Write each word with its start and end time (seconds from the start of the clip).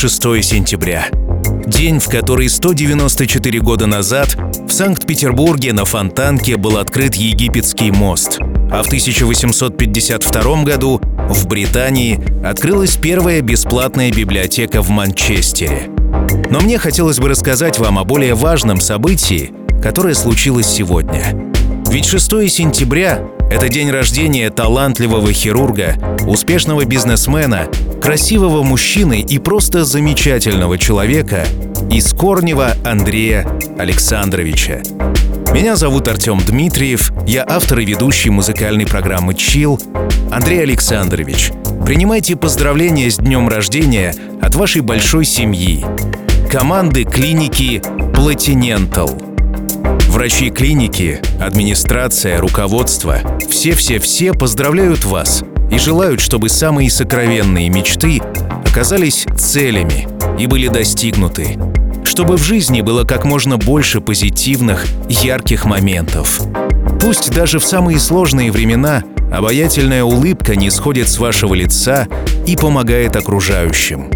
Сегодня 0.00 0.40
6 0.40 0.50
сентября. 0.50 1.08
День, 1.66 1.98
в 1.98 2.08
который 2.08 2.48
194 2.48 3.60
года 3.60 3.84
назад 3.84 4.34
в 4.66 4.70
Санкт-Петербурге 4.70 5.74
на 5.74 5.84
Фонтанке 5.84 6.56
был 6.56 6.78
открыт 6.78 7.16
Египетский 7.16 7.90
мост, 7.90 8.38
а 8.40 8.82
в 8.82 8.86
1852 8.86 10.62
году 10.62 11.02
в 11.28 11.46
Британии 11.46 12.18
открылась 12.42 12.96
первая 12.96 13.42
бесплатная 13.42 14.10
библиотека 14.10 14.80
в 14.80 14.88
Манчестере. 14.88 15.90
Но 16.48 16.60
мне 16.60 16.78
хотелось 16.78 17.18
бы 17.18 17.28
рассказать 17.28 17.78
вам 17.78 17.98
о 17.98 18.04
более 18.04 18.32
важном 18.32 18.80
событии, 18.80 19.52
которое 19.82 20.14
случилось 20.14 20.66
сегодня. 20.66 21.52
Ведь 21.90 22.06
6 22.06 22.50
сентября 22.50 23.20
это 23.50 23.68
день 23.68 23.90
рождения 23.90 24.48
талантливого 24.48 25.32
хирурга, 25.32 25.96
успешного 26.26 26.84
бизнесмена, 26.84 27.68
красивого 28.00 28.62
мужчины 28.62 29.20
и 29.20 29.38
просто 29.38 29.84
замечательного 29.84 30.78
человека 30.78 31.46
из 31.90 32.12
Корнева 32.12 32.72
Андрея 32.84 33.46
Александровича. 33.78 34.80
Меня 35.52 35.76
зовут 35.76 36.08
Артем 36.08 36.38
Дмитриев, 36.38 37.12
я 37.26 37.44
автор 37.46 37.80
и 37.80 37.84
ведущий 37.84 38.30
музыкальной 38.30 38.86
программы 38.86 39.34
«Чил». 39.34 39.80
Андрей 40.30 40.62
Александрович, 40.62 41.50
принимайте 41.84 42.36
поздравления 42.36 43.10
с 43.10 43.16
днем 43.16 43.48
рождения 43.48 44.14
от 44.40 44.54
вашей 44.54 44.82
большой 44.82 45.24
семьи, 45.24 45.84
команды 46.50 47.04
клиники 47.04 47.82
«Платинентал». 48.14 49.10
Врачи 50.08 50.50
клиники, 50.50 51.20
администрация, 51.40 52.40
руководство– 52.40 53.18
все-все-все 53.48 54.32
поздравляют 54.32 55.04
вас 55.04 55.44
и 55.70 55.78
желают, 55.78 56.20
чтобы 56.20 56.48
самые 56.48 56.90
сокровенные 56.90 57.68
мечты 57.68 58.20
оказались 58.66 59.26
целями 59.36 60.08
и 60.38 60.46
были 60.46 60.68
достигнуты. 60.68 61.58
Чтобы 62.04 62.36
в 62.36 62.42
жизни 62.42 62.80
было 62.80 63.04
как 63.04 63.24
можно 63.24 63.56
больше 63.56 64.00
позитивных, 64.00 64.86
ярких 65.08 65.64
моментов. 65.64 66.40
Пусть 67.00 67.32
даже 67.32 67.58
в 67.58 67.64
самые 67.64 67.98
сложные 67.98 68.50
времена 68.50 69.04
обаятельная 69.32 70.04
улыбка 70.04 70.56
не 70.56 70.70
сходит 70.70 71.08
с 71.08 71.18
вашего 71.18 71.54
лица 71.54 72.08
и 72.46 72.56
помогает 72.56 73.16
окружающим. 73.16 74.10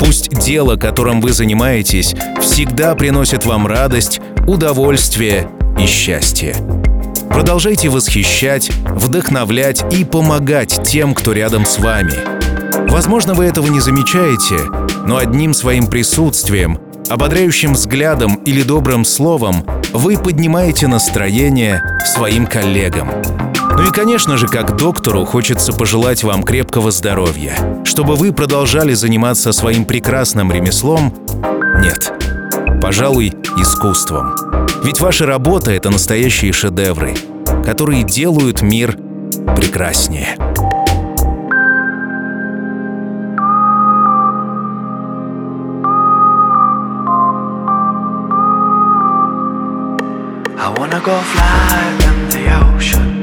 Пусть 0.00 0.30
дело, 0.30 0.76
которым 0.76 1.20
вы 1.20 1.32
занимаетесь, 1.32 2.14
всегда 2.40 2.94
приносит 2.94 3.44
вам 3.44 3.66
радость, 3.66 4.20
удовольствие 4.46 5.48
и 5.78 5.86
счастье. 5.86 6.56
Продолжайте 7.30 7.88
восхищать, 7.88 8.70
вдохновлять 8.84 9.82
и 9.94 10.04
помогать 10.04 10.82
тем, 10.84 11.14
кто 11.14 11.32
рядом 11.32 11.64
с 11.64 11.78
вами. 11.78 12.12
Возможно, 12.90 13.34
вы 13.34 13.44
этого 13.44 13.68
не 13.68 13.80
замечаете, 13.80 14.58
но 15.06 15.16
одним 15.16 15.54
своим 15.54 15.86
присутствием, 15.86 16.78
ободряющим 17.08 17.74
взглядом 17.74 18.34
или 18.44 18.62
добрым 18.62 19.04
словом 19.04 19.64
вы 19.92 20.18
поднимаете 20.18 20.88
настроение 20.88 21.80
своим 22.04 22.46
коллегам. 22.46 23.10
Ну 23.72 23.86
и, 23.86 23.90
конечно 23.90 24.36
же, 24.36 24.48
как 24.48 24.76
доктору 24.76 25.24
хочется 25.24 25.72
пожелать 25.72 26.24
вам 26.24 26.42
крепкого 26.42 26.90
здоровья, 26.90 27.56
чтобы 27.84 28.16
вы 28.16 28.32
продолжали 28.32 28.92
заниматься 28.92 29.52
своим 29.52 29.84
прекрасным 29.84 30.52
ремеслом. 30.52 31.14
Нет, 31.80 32.12
пожалуй, 32.82 33.32
искусством. 33.56 34.59
Ведь 34.82 35.00
ваша 35.00 35.26
работа— 35.26 35.70
это 35.72 35.90
настоящие 35.90 36.52
шедевры, 36.52 37.14
которые 37.64 38.04
делают 38.04 38.62
мир 38.62 38.96
прекраснее. 39.56 40.36
I 50.92 51.02
go 51.02 51.18
fly 51.22 51.80
in 52.08 52.28
the 52.28 52.42
ocean 52.60 53.20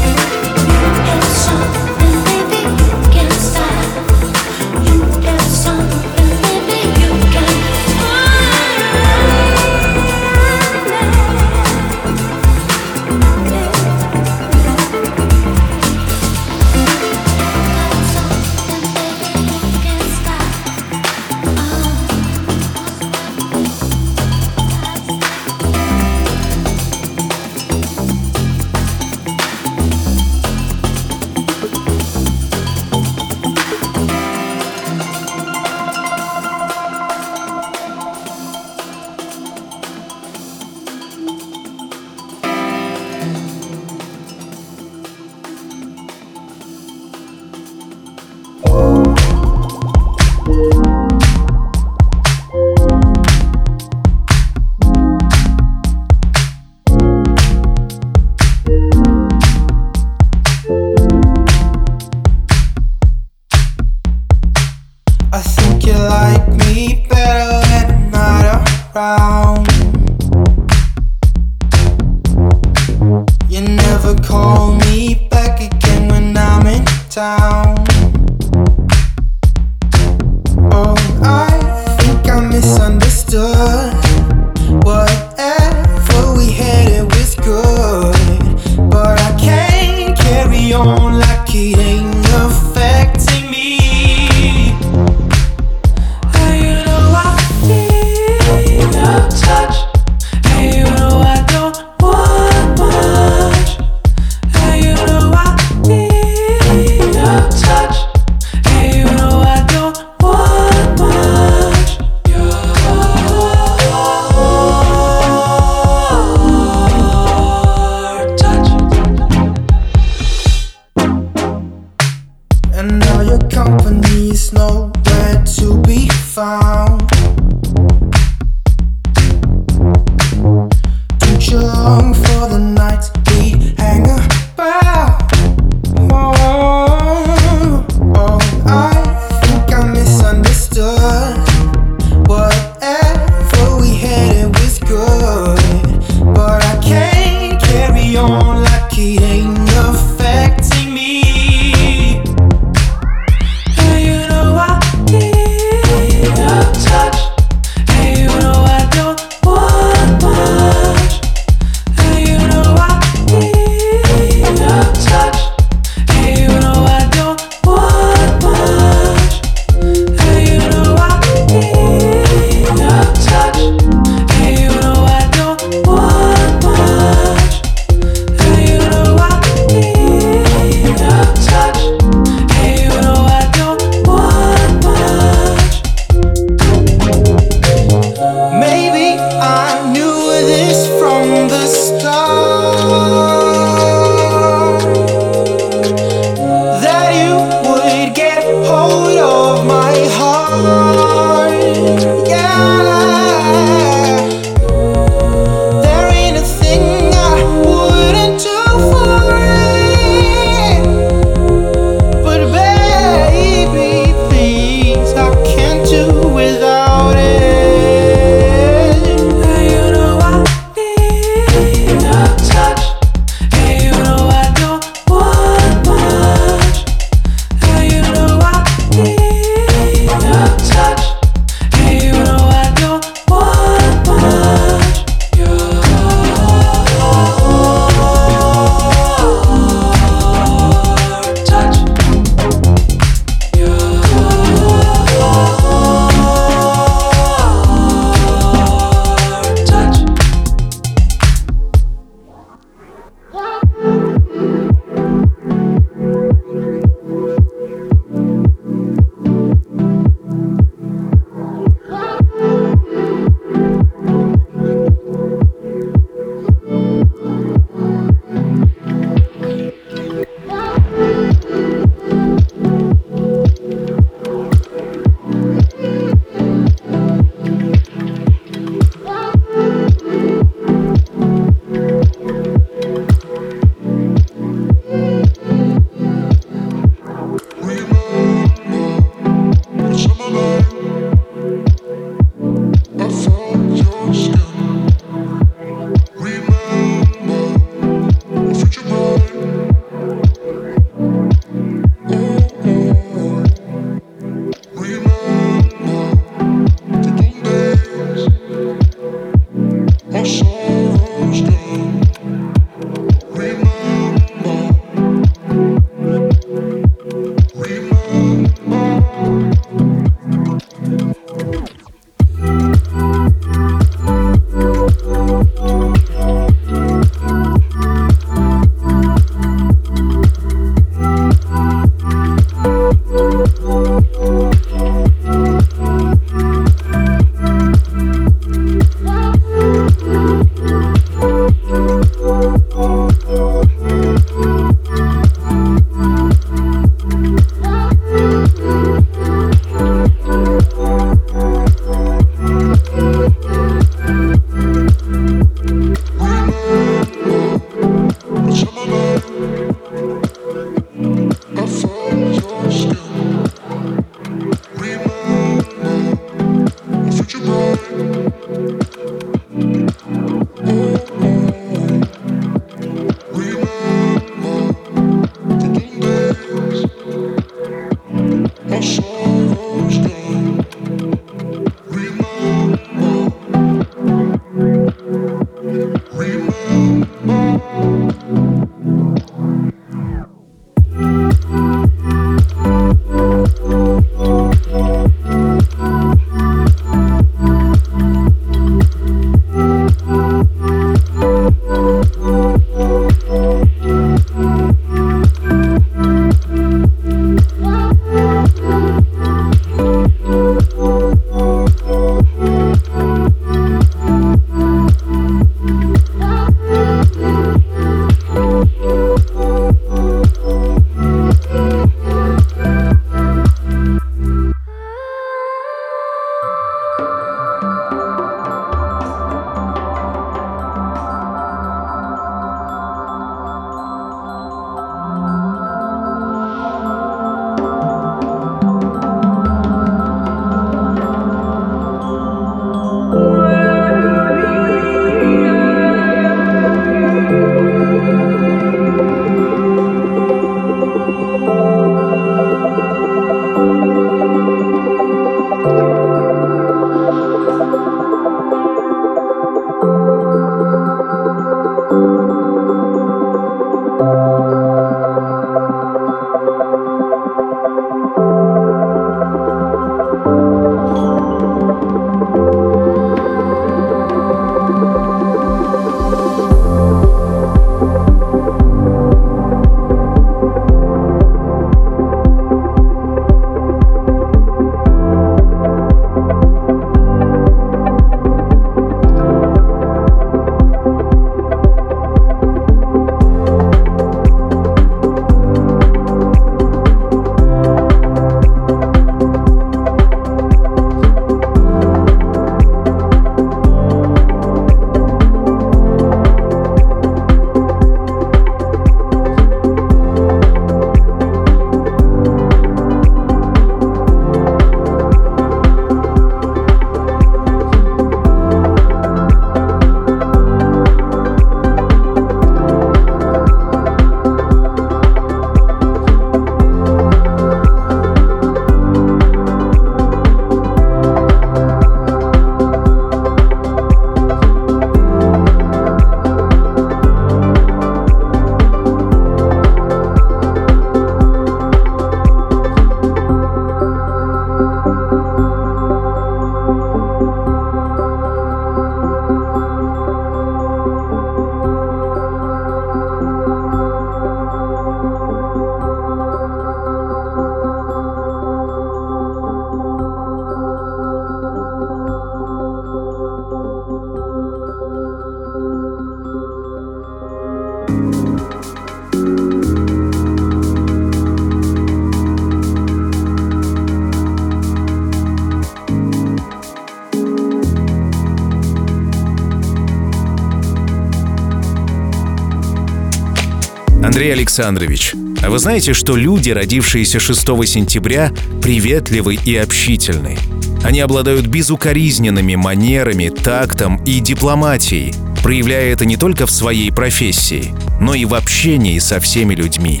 Александрович, 584.50 585.14
а 585.44 585.48
вы 585.48 585.60
знаете, 585.60 585.92
что 585.92 586.16
люди, 586.16 586.50
родившиеся 586.50 587.20
6 587.20 587.40
сентября, 587.68 588.32
приветливы 588.60 589.36
и 589.36 589.54
общительны? 589.54 590.36
Они 590.82 590.98
обладают 590.98 591.46
безукоризненными 591.46 592.56
манерами, 592.56 593.28
тактом 593.28 594.02
и 594.04 594.18
дипломатией, 594.18 595.14
проявляя 595.44 595.92
это 595.92 596.04
не 596.04 596.16
только 596.16 596.46
в 596.46 596.50
своей 596.50 596.90
профессии, 596.90 597.72
но 598.00 598.12
и 598.12 598.24
в 598.24 598.34
общении 598.34 598.98
со 598.98 599.20
всеми 599.20 599.54
людьми. 599.54 600.00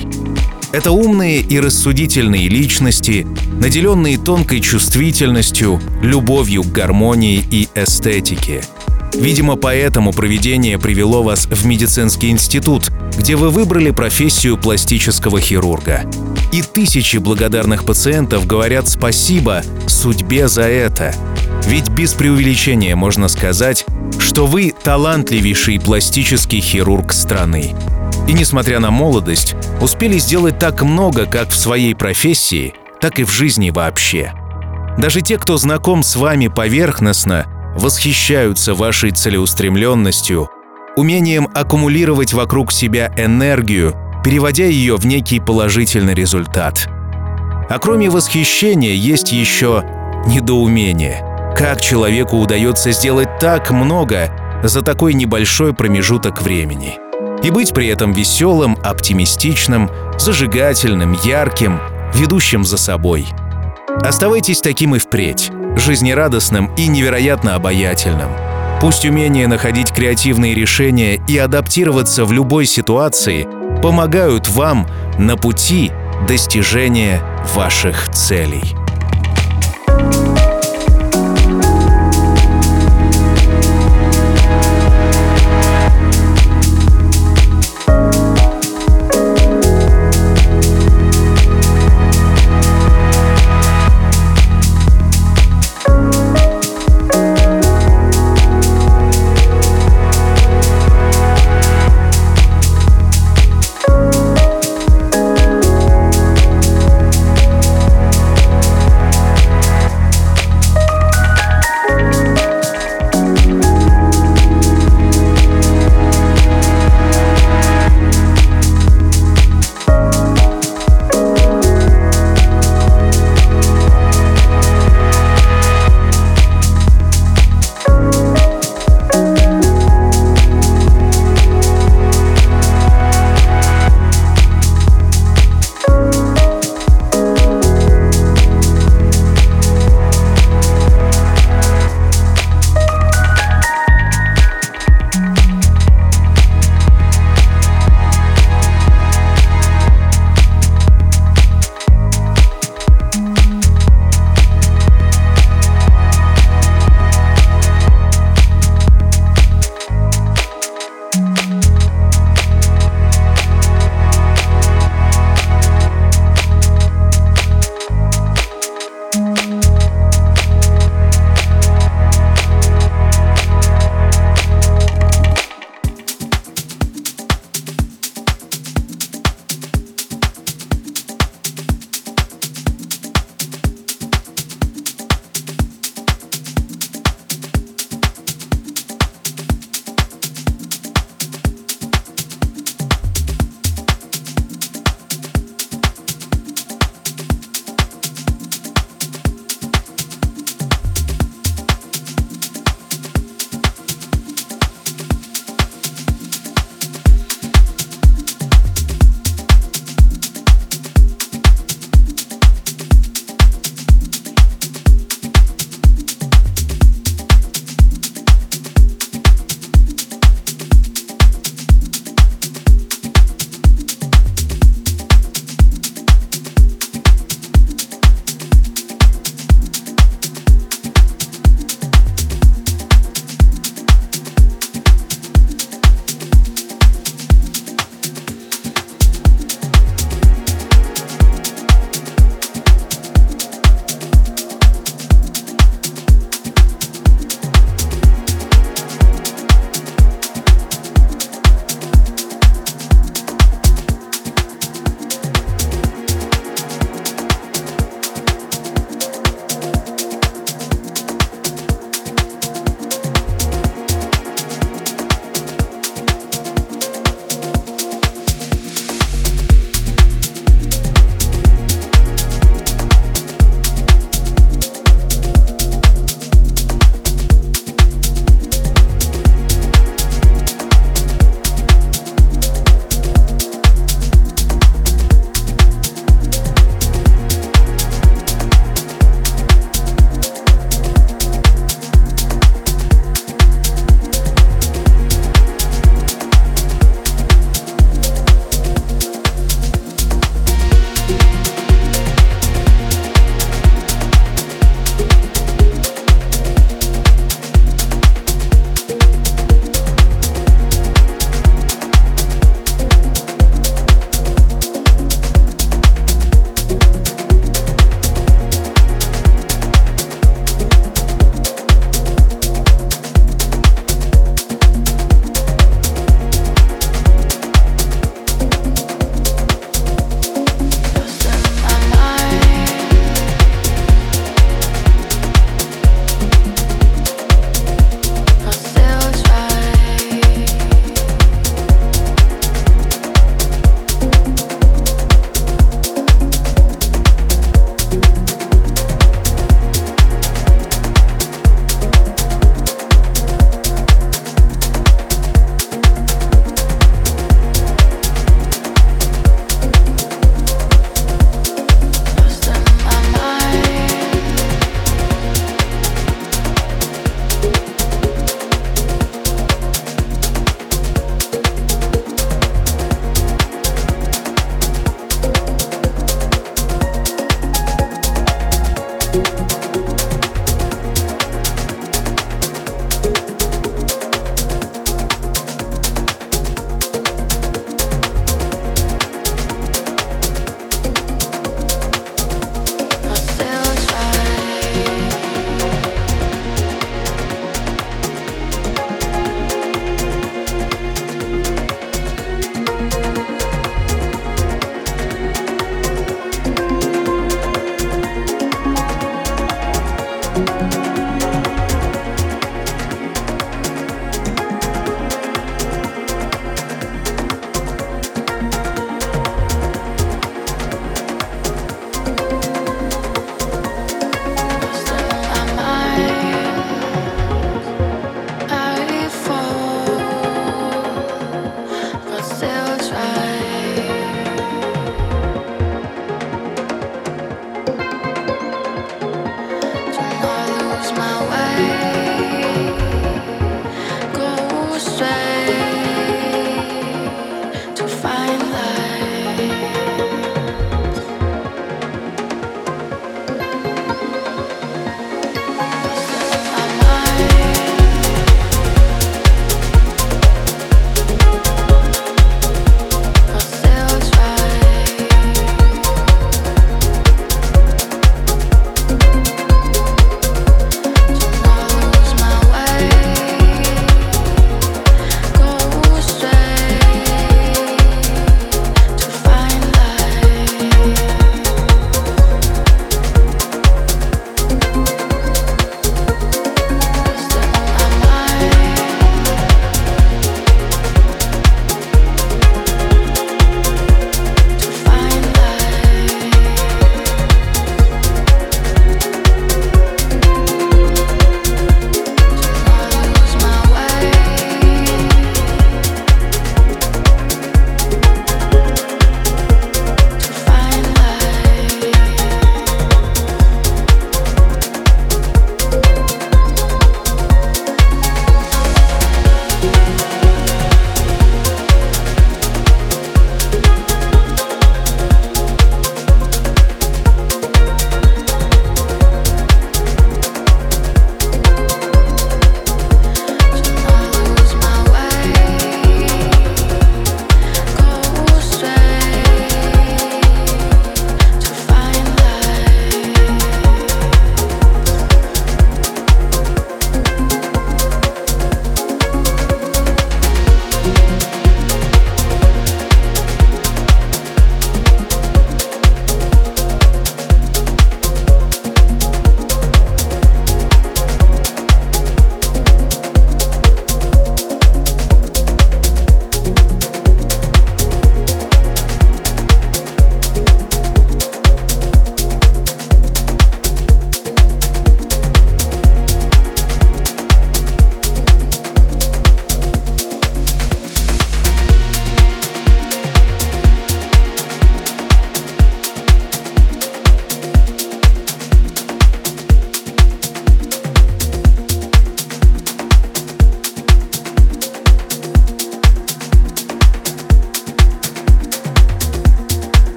Это 0.72 0.90
умные 0.90 1.42
и 1.42 1.60
рассудительные 1.60 2.48
личности, 2.48 3.28
наделенные 3.60 4.18
тонкой 4.18 4.58
чувствительностью, 4.58 5.80
любовью 6.02 6.64
к 6.64 6.72
гармонии 6.72 7.44
и 7.52 7.68
эстетике. 7.76 8.64
Видимо, 9.14 9.56
поэтому 9.56 10.12
проведение 10.12 10.78
привело 10.78 11.22
вас 11.22 11.46
в 11.46 11.66
медицинский 11.66 12.30
институт, 12.30 12.90
где 13.16 13.36
вы 13.36 13.50
выбрали 13.50 13.90
профессию 13.90 14.56
пластического 14.56 15.40
хирурга. 15.40 16.02
И 16.52 16.62
тысячи 16.62 17.18
благодарных 17.18 17.84
пациентов 17.84 18.46
говорят 18.46 18.88
спасибо 18.88 19.62
судьбе 19.86 20.48
за 20.48 20.62
это. 20.62 21.14
Ведь 21.66 21.88
без 21.88 22.14
преувеличения 22.14 22.96
можно 22.96 23.28
сказать, 23.28 23.84
что 24.18 24.46
вы 24.46 24.74
талантливейший 24.82 25.78
пластический 25.78 26.60
хирург 26.60 27.12
страны. 27.12 27.74
И 28.26 28.32
несмотря 28.32 28.80
на 28.80 28.90
молодость, 28.90 29.54
успели 29.80 30.18
сделать 30.18 30.58
так 30.58 30.82
много 30.82 31.26
как 31.26 31.50
в 31.50 31.56
своей 31.56 31.94
профессии, 31.94 32.74
так 33.00 33.18
и 33.18 33.24
в 33.24 33.30
жизни 33.30 33.70
вообще. 33.70 34.32
Даже 34.98 35.20
те, 35.20 35.38
кто 35.38 35.56
знаком 35.56 36.02
с 36.02 36.16
вами 36.16 36.48
поверхностно, 36.48 37.46
восхищаются 37.76 38.74
вашей 38.74 39.10
целеустремленностью, 39.10 40.50
умением 41.00 41.48
аккумулировать 41.54 42.32
вокруг 42.34 42.72
себя 42.72 43.12
энергию, 43.16 43.94
переводя 44.22 44.66
ее 44.66 44.96
в 44.96 45.06
некий 45.06 45.40
положительный 45.40 46.14
результат. 46.14 46.88
А 47.68 47.78
кроме 47.78 48.10
восхищения 48.10 48.92
есть 48.92 49.32
еще 49.32 49.82
недоумение. 50.26 51.24
Как 51.56 51.80
человеку 51.80 52.36
удается 52.36 52.92
сделать 52.92 53.38
так 53.38 53.70
много 53.70 54.30
за 54.62 54.82
такой 54.82 55.14
небольшой 55.14 55.72
промежуток 55.72 56.42
времени? 56.42 56.98
И 57.42 57.50
быть 57.50 57.72
при 57.72 57.86
этом 57.88 58.12
веселым, 58.12 58.76
оптимистичным, 58.82 59.90
зажигательным, 60.18 61.16
ярким, 61.24 61.80
ведущим 62.14 62.64
за 62.64 62.76
собой. 62.76 63.26
Оставайтесь 64.02 64.60
таким 64.60 64.94
и 64.94 64.98
впредь, 64.98 65.50
жизнерадостным 65.76 66.74
и 66.76 66.86
невероятно 66.86 67.54
обаятельным. 67.54 68.49
Пусть 68.80 69.04
умение 69.04 69.46
находить 69.46 69.92
креативные 69.92 70.54
решения 70.54 71.20
и 71.28 71.36
адаптироваться 71.36 72.24
в 72.24 72.32
любой 72.32 72.64
ситуации 72.64 73.46
помогают 73.82 74.48
вам 74.48 74.86
на 75.18 75.36
пути 75.36 75.92
достижения 76.26 77.22
ваших 77.54 78.08
целей. 78.10 78.79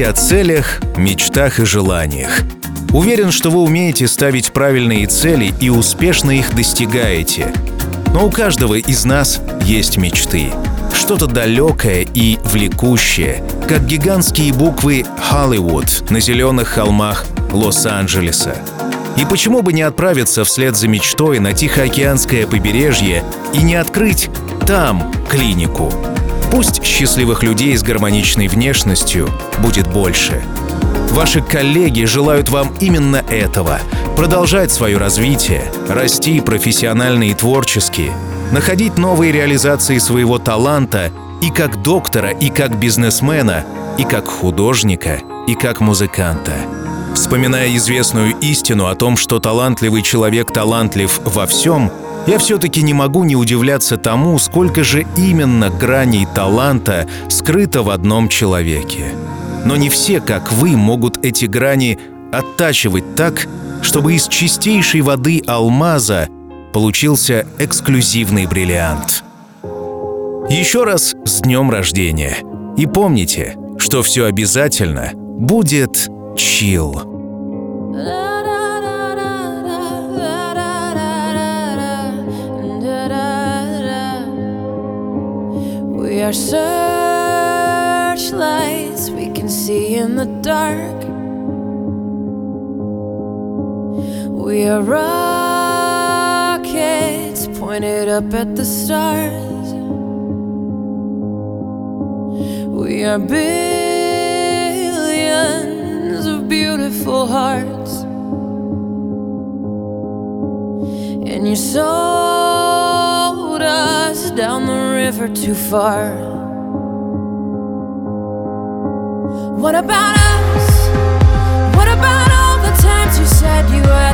Кстати, 0.00 0.12
о 0.12 0.14
целях, 0.14 0.80
мечтах 0.96 1.60
и 1.60 1.66
желаниях. 1.66 2.40
Уверен, 2.94 3.30
что 3.30 3.50
вы 3.50 3.60
умеете 3.60 4.08
ставить 4.08 4.50
правильные 4.50 5.06
цели 5.06 5.52
и 5.60 5.68
успешно 5.68 6.30
их 6.30 6.54
достигаете. 6.54 7.52
Но 8.14 8.26
у 8.26 8.30
каждого 8.30 8.76
из 8.76 9.04
нас 9.04 9.42
есть 9.62 9.98
мечты. 9.98 10.52
Что-то 10.94 11.26
далекое 11.26 12.06
и 12.14 12.38
влекущее, 12.44 13.44
как 13.68 13.84
гигантские 13.84 14.54
буквы 14.54 15.04
«Холливуд» 15.22 16.10
на 16.10 16.18
зеленых 16.18 16.68
холмах 16.68 17.26
Лос-Анджелеса. 17.52 18.56
И 19.18 19.26
почему 19.26 19.60
бы 19.60 19.74
не 19.74 19.82
отправиться 19.82 20.44
вслед 20.44 20.76
за 20.76 20.88
мечтой 20.88 21.40
на 21.40 21.52
Тихоокеанское 21.52 22.46
побережье 22.46 23.22
и 23.52 23.58
не 23.58 23.74
открыть 23.74 24.30
там 24.66 25.12
клинику? 25.28 25.92
Пусть 26.50 26.82
счастливых 26.84 27.42
людей 27.44 27.76
с 27.76 27.82
гармоничной 27.82 28.48
внешностью 28.48 29.30
будет 29.58 29.86
больше. 29.86 30.42
Ваши 31.10 31.42
коллеги 31.42 32.04
желают 32.04 32.48
вам 32.48 32.74
именно 32.80 33.24
этого— 33.30 33.78
продолжать 34.16 34.72
свое 34.72 34.98
развитие, 34.98 35.62
расти 35.88 36.40
профессионально 36.40 37.30
и 37.30 37.34
творчески, 37.34 38.12
находить 38.52 38.98
новые 38.98 39.32
реализации 39.32 39.98
своего 39.98 40.38
таланта 40.38 41.10
и 41.40 41.50
как 41.50 41.82
доктора, 41.82 42.30
и 42.30 42.48
как 42.48 42.78
бизнесмена, 42.78 43.64
и 43.96 44.04
как 44.04 44.26
художника, 44.26 45.20
и 45.46 45.54
как 45.54 45.80
музыканта. 45.80 46.52
Вспоминая 47.14 47.76
известную 47.76 48.36
истину 48.40 48.86
о 48.86 48.94
том, 48.94 49.16
что 49.16 49.38
талантливый 49.38 50.02
человек 50.02 50.52
талантлив 50.52 51.20
во 51.24 51.46
всем— 51.46 51.92
я 52.26 52.38
все-таки 52.38 52.82
не 52.82 52.94
могу 52.94 53.24
не 53.24 53.36
удивляться 53.36 53.96
тому, 53.96 54.38
сколько 54.38 54.84
же 54.84 55.06
именно 55.16 55.70
граней 55.70 56.26
таланта 56.34 57.08
скрыто 57.28 57.82
в 57.82 57.90
одном 57.90 58.28
человеке. 58.28 59.12
Но 59.64 59.76
не 59.76 59.88
все, 59.88 60.20
как 60.20 60.52
вы, 60.52 60.76
могут 60.76 61.24
эти 61.24 61.46
грани 61.46 61.98
оттачивать 62.32 63.14
так, 63.14 63.48
чтобы 63.82 64.14
из 64.14 64.28
чистейшей 64.28 65.00
воды 65.00 65.42
алмаза 65.46 66.28
получился 66.72 67.46
эксклюзивный 67.58 68.46
бриллиант. 68.46 69.24
Еще 70.48 70.84
раз 70.84 71.14
с 71.24 71.40
днем 71.40 71.70
рождения. 71.70 72.36
И 72.76 72.86
помните, 72.86 73.56
что 73.78 74.02
все 74.02 74.26
обязательно 74.26 75.10
будет 75.14 76.08
чил. 76.36 77.09
We 86.20 86.26
are 86.26 86.34
searchlights 88.18 89.08
we 89.08 89.30
can 89.30 89.48
see 89.48 89.94
in 89.94 90.16
the 90.16 90.26
dark. 90.42 91.02
We 94.28 94.68
are 94.68 94.82
rockets 94.82 95.86
pointed 97.58 98.10
up 98.10 98.34
at 98.34 98.54
the 98.54 98.66
stars. 98.66 99.72
We 102.68 103.04
are 103.04 103.18
billions 103.18 103.46
of 106.26 106.50
beautiful 106.50 107.28
hearts. 107.28 108.02
And 111.32 111.48
you 111.48 111.56
sold 111.56 113.62
us 113.62 113.99
down 114.40 114.64
the 114.64 114.94
river 114.94 115.28
too 115.28 115.54
far. 115.54 116.14
What 119.62 119.74
about 119.74 120.16
us? 120.56 121.76
What 121.76 121.88
about 121.88 122.28
all 122.40 122.56
the 122.66 122.74
times 122.80 123.18
you 123.18 123.26
said 123.26 123.68
you 123.68 123.82
had 123.82 124.09